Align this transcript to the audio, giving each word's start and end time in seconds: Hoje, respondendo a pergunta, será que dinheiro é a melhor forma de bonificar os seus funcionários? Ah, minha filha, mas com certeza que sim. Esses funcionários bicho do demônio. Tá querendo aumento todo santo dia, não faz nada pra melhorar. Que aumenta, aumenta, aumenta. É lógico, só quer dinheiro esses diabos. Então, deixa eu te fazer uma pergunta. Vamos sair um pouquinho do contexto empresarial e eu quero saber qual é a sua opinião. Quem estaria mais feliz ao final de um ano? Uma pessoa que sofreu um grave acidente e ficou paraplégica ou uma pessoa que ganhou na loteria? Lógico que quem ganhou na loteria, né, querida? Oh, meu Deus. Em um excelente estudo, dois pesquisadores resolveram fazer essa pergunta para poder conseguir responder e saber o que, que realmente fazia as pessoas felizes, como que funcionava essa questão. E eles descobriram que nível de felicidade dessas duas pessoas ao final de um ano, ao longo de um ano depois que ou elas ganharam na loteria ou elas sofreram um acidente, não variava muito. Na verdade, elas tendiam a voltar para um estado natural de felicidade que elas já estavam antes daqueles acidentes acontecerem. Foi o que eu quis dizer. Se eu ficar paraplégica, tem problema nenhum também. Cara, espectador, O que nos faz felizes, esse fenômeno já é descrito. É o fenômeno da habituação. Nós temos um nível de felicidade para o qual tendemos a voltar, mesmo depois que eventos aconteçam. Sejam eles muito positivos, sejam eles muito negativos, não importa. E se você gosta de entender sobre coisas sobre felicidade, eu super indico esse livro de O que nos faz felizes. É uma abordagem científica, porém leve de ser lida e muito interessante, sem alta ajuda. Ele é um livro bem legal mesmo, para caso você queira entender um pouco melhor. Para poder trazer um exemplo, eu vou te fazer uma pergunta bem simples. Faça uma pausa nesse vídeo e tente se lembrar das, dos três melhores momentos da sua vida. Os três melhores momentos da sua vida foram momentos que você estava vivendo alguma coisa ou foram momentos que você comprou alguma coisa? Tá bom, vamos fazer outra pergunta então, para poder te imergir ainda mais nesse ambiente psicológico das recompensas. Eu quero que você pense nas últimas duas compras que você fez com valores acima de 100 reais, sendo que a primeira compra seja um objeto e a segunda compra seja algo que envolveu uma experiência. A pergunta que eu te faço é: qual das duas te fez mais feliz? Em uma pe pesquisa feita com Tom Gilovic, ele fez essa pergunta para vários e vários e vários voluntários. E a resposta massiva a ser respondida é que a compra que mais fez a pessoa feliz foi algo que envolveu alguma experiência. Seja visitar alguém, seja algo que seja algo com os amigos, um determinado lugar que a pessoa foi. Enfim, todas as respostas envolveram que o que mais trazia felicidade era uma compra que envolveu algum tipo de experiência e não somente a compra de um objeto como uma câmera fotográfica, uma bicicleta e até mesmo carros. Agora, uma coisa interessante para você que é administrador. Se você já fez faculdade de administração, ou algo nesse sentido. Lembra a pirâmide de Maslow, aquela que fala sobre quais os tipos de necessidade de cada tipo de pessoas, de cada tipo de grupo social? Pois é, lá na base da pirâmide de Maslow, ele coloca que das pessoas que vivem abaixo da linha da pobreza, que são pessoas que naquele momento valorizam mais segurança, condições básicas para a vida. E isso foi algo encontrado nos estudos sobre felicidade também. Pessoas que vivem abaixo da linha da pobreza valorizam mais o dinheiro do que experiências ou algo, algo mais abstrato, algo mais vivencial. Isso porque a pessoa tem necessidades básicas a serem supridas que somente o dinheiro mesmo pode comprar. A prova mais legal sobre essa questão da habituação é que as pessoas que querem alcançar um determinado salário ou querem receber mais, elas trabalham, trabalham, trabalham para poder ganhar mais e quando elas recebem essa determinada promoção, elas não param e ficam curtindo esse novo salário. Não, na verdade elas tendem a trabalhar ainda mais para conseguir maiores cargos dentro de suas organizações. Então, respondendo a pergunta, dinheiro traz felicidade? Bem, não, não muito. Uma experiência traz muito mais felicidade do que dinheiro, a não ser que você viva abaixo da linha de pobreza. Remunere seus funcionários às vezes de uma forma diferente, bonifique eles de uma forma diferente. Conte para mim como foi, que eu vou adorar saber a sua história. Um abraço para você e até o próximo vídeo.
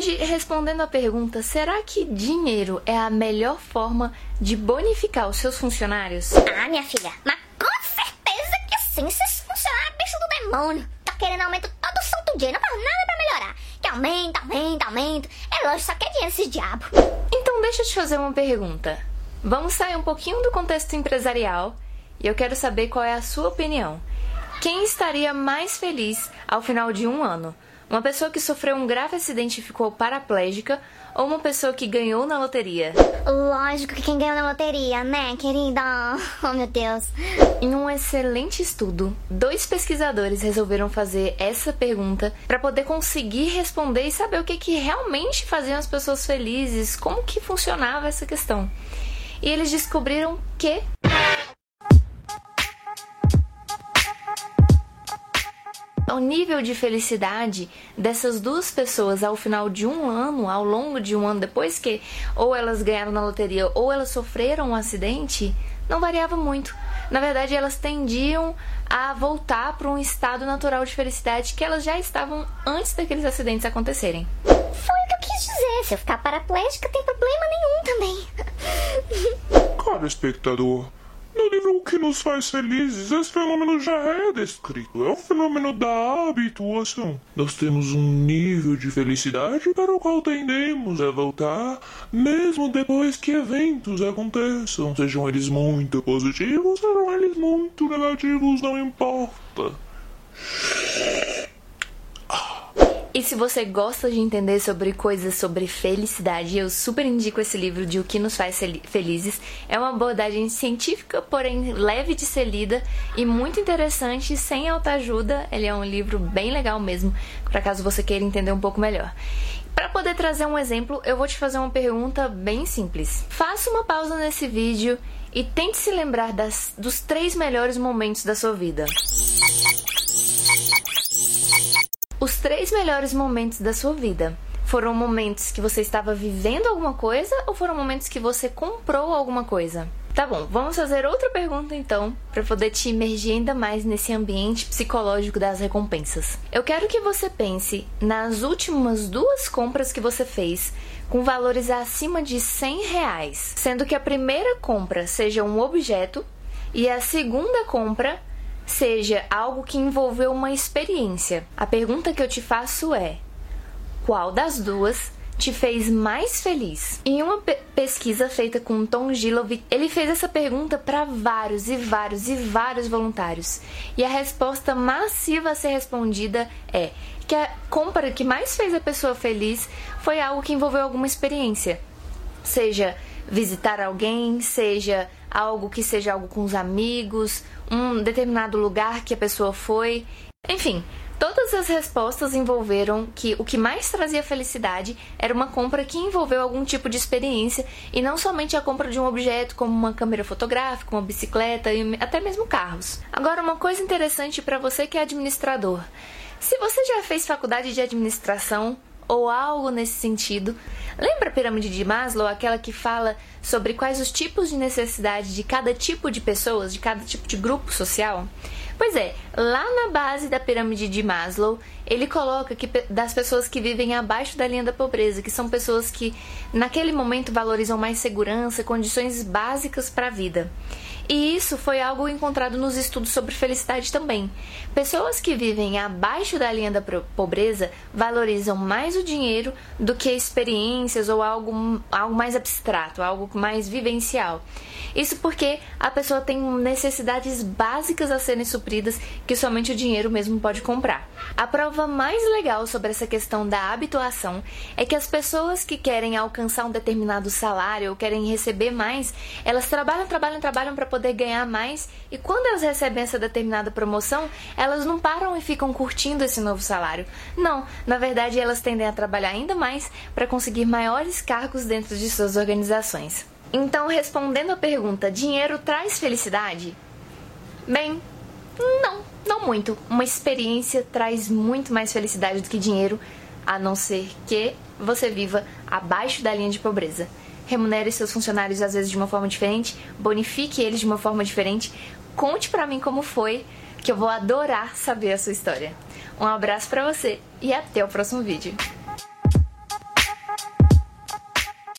Hoje, 0.00 0.16
respondendo 0.16 0.80
a 0.80 0.86
pergunta, 0.86 1.42
será 1.42 1.82
que 1.82 2.06
dinheiro 2.06 2.80
é 2.86 2.96
a 2.96 3.10
melhor 3.10 3.58
forma 3.58 4.14
de 4.40 4.56
bonificar 4.56 5.28
os 5.28 5.36
seus 5.36 5.58
funcionários? 5.58 6.32
Ah, 6.32 6.68
minha 6.70 6.82
filha, 6.82 7.12
mas 7.22 7.36
com 7.58 7.66
certeza 7.82 8.56
que 8.66 8.78
sim. 8.78 9.06
Esses 9.06 9.40
funcionários 9.40 9.96
bicho 9.98 10.16
do 10.18 10.50
demônio. 10.50 10.88
Tá 11.04 11.12
querendo 11.18 11.42
aumento 11.42 11.70
todo 11.82 12.02
santo 12.02 12.38
dia, 12.38 12.50
não 12.50 12.60
faz 12.60 12.72
nada 12.76 13.06
pra 13.06 13.18
melhorar. 13.18 13.56
Que 13.82 13.88
aumenta, 13.88 14.40
aumenta, 14.40 14.86
aumenta. 14.86 15.28
É 15.52 15.66
lógico, 15.66 15.92
só 15.92 15.94
quer 15.94 16.08
dinheiro 16.12 16.28
esses 16.28 16.48
diabos. 16.48 16.88
Então, 17.30 17.60
deixa 17.60 17.82
eu 17.82 17.86
te 17.86 17.94
fazer 17.94 18.16
uma 18.16 18.32
pergunta. 18.32 18.98
Vamos 19.44 19.74
sair 19.74 19.96
um 19.96 20.02
pouquinho 20.02 20.42
do 20.42 20.50
contexto 20.50 20.96
empresarial 20.96 21.76
e 22.18 22.26
eu 22.26 22.34
quero 22.34 22.56
saber 22.56 22.88
qual 22.88 23.04
é 23.04 23.12
a 23.12 23.20
sua 23.20 23.48
opinião. 23.48 24.00
Quem 24.62 24.82
estaria 24.82 25.34
mais 25.34 25.76
feliz 25.76 26.30
ao 26.48 26.62
final 26.62 26.90
de 26.90 27.06
um 27.06 27.22
ano? 27.22 27.54
Uma 27.90 28.00
pessoa 28.00 28.30
que 28.30 28.38
sofreu 28.38 28.76
um 28.76 28.86
grave 28.86 29.16
acidente 29.16 29.58
e 29.58 29.64
ficou 29.64 29.90
paraplégica 29.90 30.80
ou 31.12 31.26
uma 31.26 31.40
pessoa 31.40 31.72
que 31.72 31.88
ganhou 31.88 32.24
na 32.24 32.38
loteria? 32.38 32.92
Lógico 33.26 33.96
que 33.96 34.02
quem 34.02 34.16
ganhou 34.16 34.36
na 34.36 34.48
loteria, 34.48 35.02
né, 35.02 35.36
querida? 35.36 35.80
Oh, 36.40 36.52
meu 36.52 36.68
Deus. 36.68 37.08
Em 37.60 37.74
um 37.74 37.90
excelente 37.90 38.62
estudo, 38.62 39.14
dois 39.28 39.66
pesquisadores 39.66 40.40
resolveram 40.40 40.88
fazer 40.88 41.34
essa 41.36 41.72
pergunta 41.72 42.32
para 42.46 42.60
poder 42.60 42.84
conseguir 42.84 43.48
responder 43.48 44.02
e 44.02 44.12
saber 44.12 44.40
o 44.40 44.44
que, 44.44 44.56
que 44.56 44.76
realmente 44.76 45.44
fazia 45.44 45.76
as 45.76 45.88
pessoas 45.88 46.24
felizes, 46.24 46.94
como 46.94 47.24
que 47.24 47.40
funcionava 47.40 48.06
essa 48.06 48.24
questão. 48.24 48.70
E 49.42 49.48
eles 49.48 49.68
descobriram 49.68 50.38
que 50.56 50.80
nível 56.20 56.62
de 56.62 56.74
felicidade 56.74 57.68
dessas 57.96 58.40
duas 58.40 58.70
pessoas 58.70 59.22
ao 59.22 59.36
final 59.36 59.68
de 59.68 59.86
um 59.86 60.08
ano, 60.08 60.48
ao 60.48 60.64
longo 60.64 61.00
de 61.00 61.16
um 61.16 61.26
ano 61.26 61.40
depois 61.40 61.78
que 61.78 62.00
ou 62.36 62.54
elas 62.54 62.82
ganharam 62.82 63.12
na 63.12 63.24
loteria 63.24 63.70
ou 63.74 63.92
elas 63.92 64.10
sofreram 64.10 64.70
um 64.70 64.74
acidente, 64.74 65.54
não 65.88 66.00
variava 66.00 66.36
muito. 66.36 66.74
Na 67.10 67.18
verdade, 67.18 67.54
elas 67.54 67.76
tendiam 67.76 68.54
a 68.88 69.12
voltar 69.14 69.76
para 69.76 69.90
um 69.90 69.98
estado 69.98 70.46
natural 70.46 70.84
de 70.84 70.94
felicidade 70.94 71.54
que 71.54 71.64
elas 71.64 71.82
já 71.82 71.98
estavam 71.98 72.46
antes 72.64 72.92
daqueles 72.92 73.24
acidentes 73.24 73.66
acontecerem. 73.66 74.26
Foi 74.44 74.54
o 74.54 75.08
que 75.08 75.14
eu 75.14 75.18
quis 75.20 75.40
dizer. 75.40 75.84
Se 75.84 75.94
eu 75.94 75.98
ficar 75.98 76.22
paraplégica, 76.22 76.88
tem 76.88 77.02
problema 77.02 77.44
nenhum 77.50 77.82
também. 77.84 79.74
Cara, 79.84 80.06
espectador, 80.06 80.86
O 81.80 81.82
que 81.82 81.98
nos 81.98 82.20
faz 82.20 82.50
felizes, 82.50 83.10
esse 83.10 83.32
fenômeno 83.32 83.80
já 83.80 83.96
é 83.96 84.32
descrito. 84.32 85.02
É 85.02 85.10
o 85.10 85.16
fenômeno 85.16 85.72
da 85.72 86.28
habituação. 86.28 87.18
Nós 87.34 87.54
temos 87.54 87.92
um 87.92 88.12
nível 88.12 88.76
de 88.76 88.90
felicidade 88.90 89.72
para 89.74 89.90
o 89.90 89.98
qual 89.98 90.20
tendemos 90.20 91.00
a 91.00 91.10
voltar, 91.10 91.80
mesmo 92.12 92.68
depois 92.68 93.16
que 93.16 93.32
eventos 93.32 94.02
aconteçam. 94.02 94.94
Sejam 94.94 95.28
eles 95.28 95.48
muito 95.48 96.02
positivos, 96.02 96.80
sejam 96.80 97.12
eles 97.14 97.36
muito 97.36 97.88
negativos, 97.88 98.60
não 98.60 98.78
importa. 98.78 99.72
E 103.20 103.22
se 103.22 103.34
você 103.34 103.66
gosta 103.66 104.10
de 104.10 104.18
entender 104.18 104.58
sobre 104.60 104.94
coisas 104.94 105.34
sobre 105.34 105.66
felicidade, 105.66 106.56
eu 106.56 106.70
super 106.70 107.04
indico 107.04 107.38
esse 107.38 107.58
livro 107.58 107.84
de 107.84 107.98
O 107.98 108.04
que 108.04 108.18
nos 108.18 108.34
faz 108.34 108.58
felizes. 108.84 109.38
É 109.68 109.78
uma 109.78 109.90
abordagem 109.90 110.48
científica, 110.48 111.20
porém 111.20 111.74
leve 111.74 112.14
de 112.14 112.24
ser 112.24 112.44
lida 112.44 112.82
e 113.18 113.26
muito 113.26 113.60
interessante, 113.60 114.38
sem 114.38 114.70
alta 114.70 114.92
ajuda. 114.92 115.46
Ele 115.52 115.66
é 115.66 115.74
um 115.74 115.84
livro 115.84 116.18
bem 116.18 116.50
legal 116.50 116.80
mesmo, 116.80 117.14
para 117.44 117.60
caso 117.60 117.84
você 117.84 118.02
queira 118.02 118.24
entender 118.24 118.52
um 118.52 118.58
pouco 118.58 118.80
melhor. 118.80 119.14
Para 119.74 119.90
poder 119.90 120.16
trazer 120.16 120.46
um 120.46 120.56
exemplo, 120.56 121.02
eu 121.04 121.18
vou 121.18 121.26
te 121.26 121.36
fazer 121.36 121.58
uma 121.58 121.68
pergunta 121.68 122.26
bem 122.26 122.64
simples. 122.64 123.26
Faça 123.28 123.68
uma 123.68 123.84
pausa 123.84 124.16
nesse 124.16 124.48
vídeo 124.48 124.96
e 125.30 125.44
tente 125.44 125.76
se 125.76 125.90
lembrar 125.90 126.32
das, 126.32 126.72
dos 126.78 127.00
três 127.00 127.34
melhores 127.34 127.76
momentos 127.76 128.24
da 128.24 128.34
sua 128.34 128.54
vida. 128.54 128.86
Os 132.20 132.36
três 132.36 132.70
melhores 132.70 133.14
momentos 133.14 133.62
da 133.62 133.72
sua 133.72 133.94
vida 133.94 134.36
foram 134.66 134.92
momentos 134.92 135.50
que 135.50 135.60
você 135.60 135.80
estava 135.80 136.14
vivendo 136.14 136.66
alguma 136.66 136.92
coisa 136.92 137.34
ou 137.46 137.54
foram 137.54 137.74
momentos 137.74 138.10
que 138.10 138.20
você 138.20 138.46
comprou 138.46 139.14
alguma 139.14 139.42
coisa? 139.42 139.88
Tá 140.14 140.26
bom, 140.26 140.46
vamos 140.50 140.76
fazer 140.76 141.06
outra 141.06 141.30
pergunta 141.30 141.74
então, 141.74 142.14
para 142.30 142.42
poder 142.42 142.68
te 142.68 142.90
imergir 142.90 143.32
ainda 143.32 143.54
mais 143.54 143.86
nesse 143.86 144.12
ambiente 144.12 144.66
psicológico 144.66 145.40
das 145.40 145.60
recompensas. 145.60 146.38
Eu 146.52 146.62
quero 146.62 146.88
que 146.88 147.00
você 147.00 147.30
pense 147.30 147.88
nas 148.02 148.42
últimas 148.42 149.08
duas 149.08 149.48
compras 149.48 149.90
que 149.90 150.00
você 150.00 150.22
fez 150.22 150.74
com 151.08 151.24
valores 151.24 151.70
acima 151.70 152.22
de 152.22 152.38
100 152.38 152.82
reais, 152.88 153.54
sendo 153.56 153.86
que 153.86 153.94
a 153.94 154.00
primeira 154.00 154.56
compra 154.56 155.06
seja 155.06 155.42
um 155.42 155.58
objeto 155.58 156.22
e 156.74 156.86
a 156.86 157.00
segunda 157.00 157.64
compra 157.64 158.20
seja 158.70 159.24
algo 159.28 159.62
que 159.62 159.76
envolveu 159.76 160.32
uma 160.32 160.52
experiência. 160.52 161.46
A 161.56 161.66
pergunta 161.66 162.12
que 162.12 162.22
eu 162.22 162.28
te 162.28 162.40
faço 162.40 162.94
é: 162.94 163.18
qual 164.06 164.32
das 164.32 164.60
duas 164.60 165.12
te 165.36 165.52
fez 165.52 165.90
mais 165.90 166.42
feliz? 166.42 167.00
Em 167.04 167.22
uma 167.22 167.38
pe 167.38 167.56
pesquisa 167.74 168.28
feita 168.28 168.60
com 168.60 168.86
Tom 168.86 169.12
Gilovic, 169.12 169.64
ele 169.70 169.88
fez 169.88 170.10
essa 170.10 170.28
pergunta 170.28 170.78
para 170.78 171.04
vários 171.04 171.68
e 171.68 171.76
vários 171.76 172.28
e 172.28 172.36
vários 172.36 172.86
voluntários. 172.86 173.60
E 173.96 174.04
a 174.04 174.08
resposta 174.08 174.74
massiva 174.74 175.50
a 175.50 175.54
ser 175.54 175.68
respondida 175.68 176.48
é 176.72 176.90
que 177.26 177.34
a 177.34 177.50
compra 177.68 178.10
que 178.10 178.22
mais 178.22 178.56
fez 178.56 178.74
a 178.74 178.80
pessoa 178.80 179.14
feliz 179.14 179.68
foi 180.00 180.20
algo 180.20 180.42
que 180.42 180.52
envolveu 180.52 180.82
alguma 180.82 181.06
experiência. 181.06 181.80
Seja 182.44 182.96
visitar 183.28 183.80
alguém, 183.80 184.40
seja 184.40 185.08
algo 185.30 185.70
que 185.70 185.82
seja 185.82 186.12
algo 186.12 186.28
com 186.28 186.42
os 186.44 186.54
amigos, 186.54 187.44
um 187.70 188.02
determinado 188.02 188.58
lugar 188.58 189.04
que 189.04 189.14
a 189.14 189.16
pessoa 189.16 189.52
foi. 189.52 190.06
Enfim, 190.48 190.82
todas 191.18 191.52
as 191.54 191.68
respostas 191.68 192.34
envolveram 192.34 193.06
que 193.14 193.36
o 193.38 193.44
que 193.44 193.56
mais 193.58 193.90
trazia 193.90 194.22
felicidade 194.22 194.96
era 195.18 195.32
uma 195.32 195.48
compra 195.48 195.84
que 195.84 195.98
envolveu 195.98 196.40
algum 196.40 196.64
tipo 196.64 196.88
de 196.88 196.96
experiência 196.96 197.66
e 197.92 198.00
não 198.00 198.16
somente 198.16 198.56
a 198.56 198.60
compra 198.60 198.90
de 198.90 198.98
um 198.98 199.04
objeto 199.04 199.54
como 199.54 199.72
uma 199.72 199.92
câmera 199.92 200.24
fotográfica, 200.24 200.96
uma 200.96 201.02
bicicleta 201.02 201.72
e 201.72 201.94
até 202.00 202.20
mesmo 202.20 202.46
carros. 202.46 203.00
Agora, 203.12 203.42
uma 203.42 203.56
coisa 203.56 203.82
interessante 203.82 204.42
para 204.42 204.58
você 204.58 204.86
que 204.86 204.98
é 204.98 205.02
administrador. 205.02 205.80
Se 206.40 206.56
você 206.58 206.82
já 206.86 207.02
fez 207.02 207.26
faculdade 207.26 207.74
de 207.74 207.82
administração, 207.82 208.78
ou 209.10 209.28
algo 209.28 209.70
nesse 209.70 209.94
sentido. 209.94 210.54
Lembra 210.96 211.30
a 211.30 211.32
pirâmide 211.32 211.68
de 211.68 211.84
Maslow, 211.84 212.28
aquela 212.28 212.58
que 212.58 212.72
fala 212.72 213.16
sobre 213.42 213.74
quais 213.74 214.00
os 214.00 214.12
tipos 214.12 214.48
de 214.48 214.56
necessidade 214.56 215.34
de 215.34 215.42
cada 215.42 215.74
tipo 215.74 216.12
de 216.12 216.20
pessoas, 216.20 216.72
de 216.72 216.78
cada 216.78 217.04
tipo 217.04 217.26
de 217.26 217.36
grupo 217.36 217.72
social? 217.72 218.28
Pois 218.78 218.94
é, 218.94 219.14
lá 219.36 219.64
na 219.74 219.90
base 219.90 220.28
da 220.28 220.38
pirâmide 220.38 220.86
de 220.86 221.02
Maslow, 221.02 221.58
ele 221.84 222.06
coloca 222.06 222.54
que 222.54 222.68
das 222.88 223.12
pessoas 223.12 223.48
que 223.48 223.60
vivem 223.60 223.94
abaixo 223.94 224.38
da 224.38 224.46
linha 224.46 224.62
da 224.62 224.72
pobreza, 224.72 225.20
que 225.20 225.30
são 225.30 225.50
pessoas 225.50 225.90
que 225.90 226.14
naquele 226.52 226.92
momento 226.92 227.32
valorizam 227.32 227.76
mais 227.76 227.98
segurança, 227.98 228.62
condições 228.62 229.24
básicas 229.24 229.90
para 229.90 230.06
a 230.06 230.10
vida. 230.10 230.50
E 231.10 231.34
isso 231.34 231.58
foi 231.58 231.82
algo 231.82 232.06
encontrado 232.06 232.56
nos 232.56 232.76
estudos 232.76 233.10
sobre 233.10 233.34
felicidade 233.34 233.90
também. 233.90 234.30
Pessoas 234.72 235.18
que 235.18 235.34
vivem 235.34 235.76
abaixo 235.76 236.38
da 236.38 236.52
linha 236.52 236.70
da 236.70 236.80
pobreza 237.16 237.68
valorizam 237.92 238.54
mais 238.54 238.94
o 238.94 239.02
dinheiro 239.02 239.52
do 239.76 239.96
que 239.96 240.12
experiências 240.12 241.08
ou 241.08 241.20
algo, 241.20 241.82
algo 241.90 242.14
mais 242.14 242.36
abstrato, 242.36 243.02
algo 243.02 243.28
mais 243.36 243.68
vivencial. 243.68 244.40
Isso 244.94 245.16
porque 245.16 245.58
a 245.80 245.90
pessoa 245.90 246.20
tem 246.20 246.40
necessidades 246.40 247.42
básicas 247.42 248.12
a 248.12 248.20
serem 248.20 248.44
supridas 248.44 249.00
que 249.26 249.34
somente 249.34 249.72
o 249.72 249.76
dinheiro 249.76 250.12
mesmo 250.12 250.38
pode 250.38 250.62
comprar. 250.62 251.08
A 251.36 251.44
prova 251.44 251.88
mais 251.88 252.22
legal 252.30 252.68
sobre 252.68 252.90
essa 252.90 253.06
questão 253.06 253.48
da 253.48 253.72
habituação 253.72 254.44
é 254.76 254.84
que 254.84 254.94
as 254.94 255.08
pessoas 255.08 255.64
que 255.64 255.76
querem 255.76 256.16
alcançar 256.16 256.66
um 256.66 256.70
determinado 256.70 257.30
salário 257.30 257.90
ou 257.90 257.96
querem 257.96 258.26
receber 258.26 258.70
mais, 258.70 259.12
elas 259.44 259.68
trabalham, 259.68 260.06
trabalham, 260.06 260.40
trabalham 260.40 260.76
para 260.76 260.86
poder 260.86 260.99
ganhar 261.12 261.46
mais 261.46 261.88
e 262.10 262.18
quando 262.18 262.46
elas 262.46 262.62
recebem 262.62 263.02
essa 263.02 263.18
determinada 263.18 263.70
promoção, 263.70 264.28
elas 264.56 264.84
não 264.84 264.98
param 264.98 265.36
e 265.36 265.40
ficam 265.40 265.72
curtindo 265.72 266.24
esse 266.24 266.40
novo 266.40 266.62
salário. 266.62 267.06
Não, 267.36 267.66
na 267.86 267.98
verdade 267.98 268.38
elas 268.38 268.60
tendem 268.60 268.86
a 268.86 268.92
trabalhar 268.92 269.30
ainda 269.30 269.54
mais 269.54 269.90
para 270.14 270.26
conseguir 270.26 270.64
maiores 270.64 271.20
cargos 271.20 271.64
dentro 271.64 271.96
de 271.96 272.10
suas 272.10 272.36
organizações. 272.36 273.26
Então, 273.52 273.88
respondendo 273.88 274.50
a 274.50 274.56
pergunta, 274.56 275.10
dinheiro 275.10 275.58
traz 275.58 275.98
felicidade? 275.98 276.76
Bem, 277.66 278.00
não, 278.58 279.02
não 279.26 279.46
muito. 279.46 279.76
Uma 279.88 280.04
experiência 280.04 280.86
traz 280.92 281.28
muito 281.28 281.72
mais 281.72 281.92
felicidade 281.92 282.40
do 282.40 282.48
que 282.48 282.58
dinheiro, 282.58 283.00
a 283.44 283.58
não 283.58 283.74
ser 283.74 284.08
que 284.26 284.54
você 284.78 285.10
viva 285.10 285.44
abaixo 285.66 286.22
da 286.22 286.34
linha 286.34 286.50
de 286.50 286.58
pobreza. 286.58 287.08
Remunere 287.46 287.90
seus 287.90 288.12
funcionários 288.12 288.62
às 288.62 288.74
vezes 288.74 288.90
de 288.90 288.96
uma 288.96 289.06
forma 289.06 289.28
diferente, 289.28 289.76
bonifique 289.98 290.62
eles 290.62 290.80
de 290.80 290.86
uma 290.86 290.98
forma 290.98 291.24
diferente. 291.24 291.72
Conte 292.14 292.48
para 292.48 292.66
mim 292.66 292.80
como 292.80 293.02
foi, 293.02 293.44
que 293.82 293.90
eu 293.90 293.96
vou 293.96 294.08
adorar 294.08 294.76
saber 294.76 295.12
a 295.12 295.18
sua 295.18 295.32
história. 295.32 295.72
Um 296.20 296.26
abraço 296.26 296.68
para 296.68 296.92
você 296.92 297.18
e 297.40 297.52
até 297.52 297.84
o 297.84 297.88
próximo 297.88 298.22
vídeo. 298.22 298.54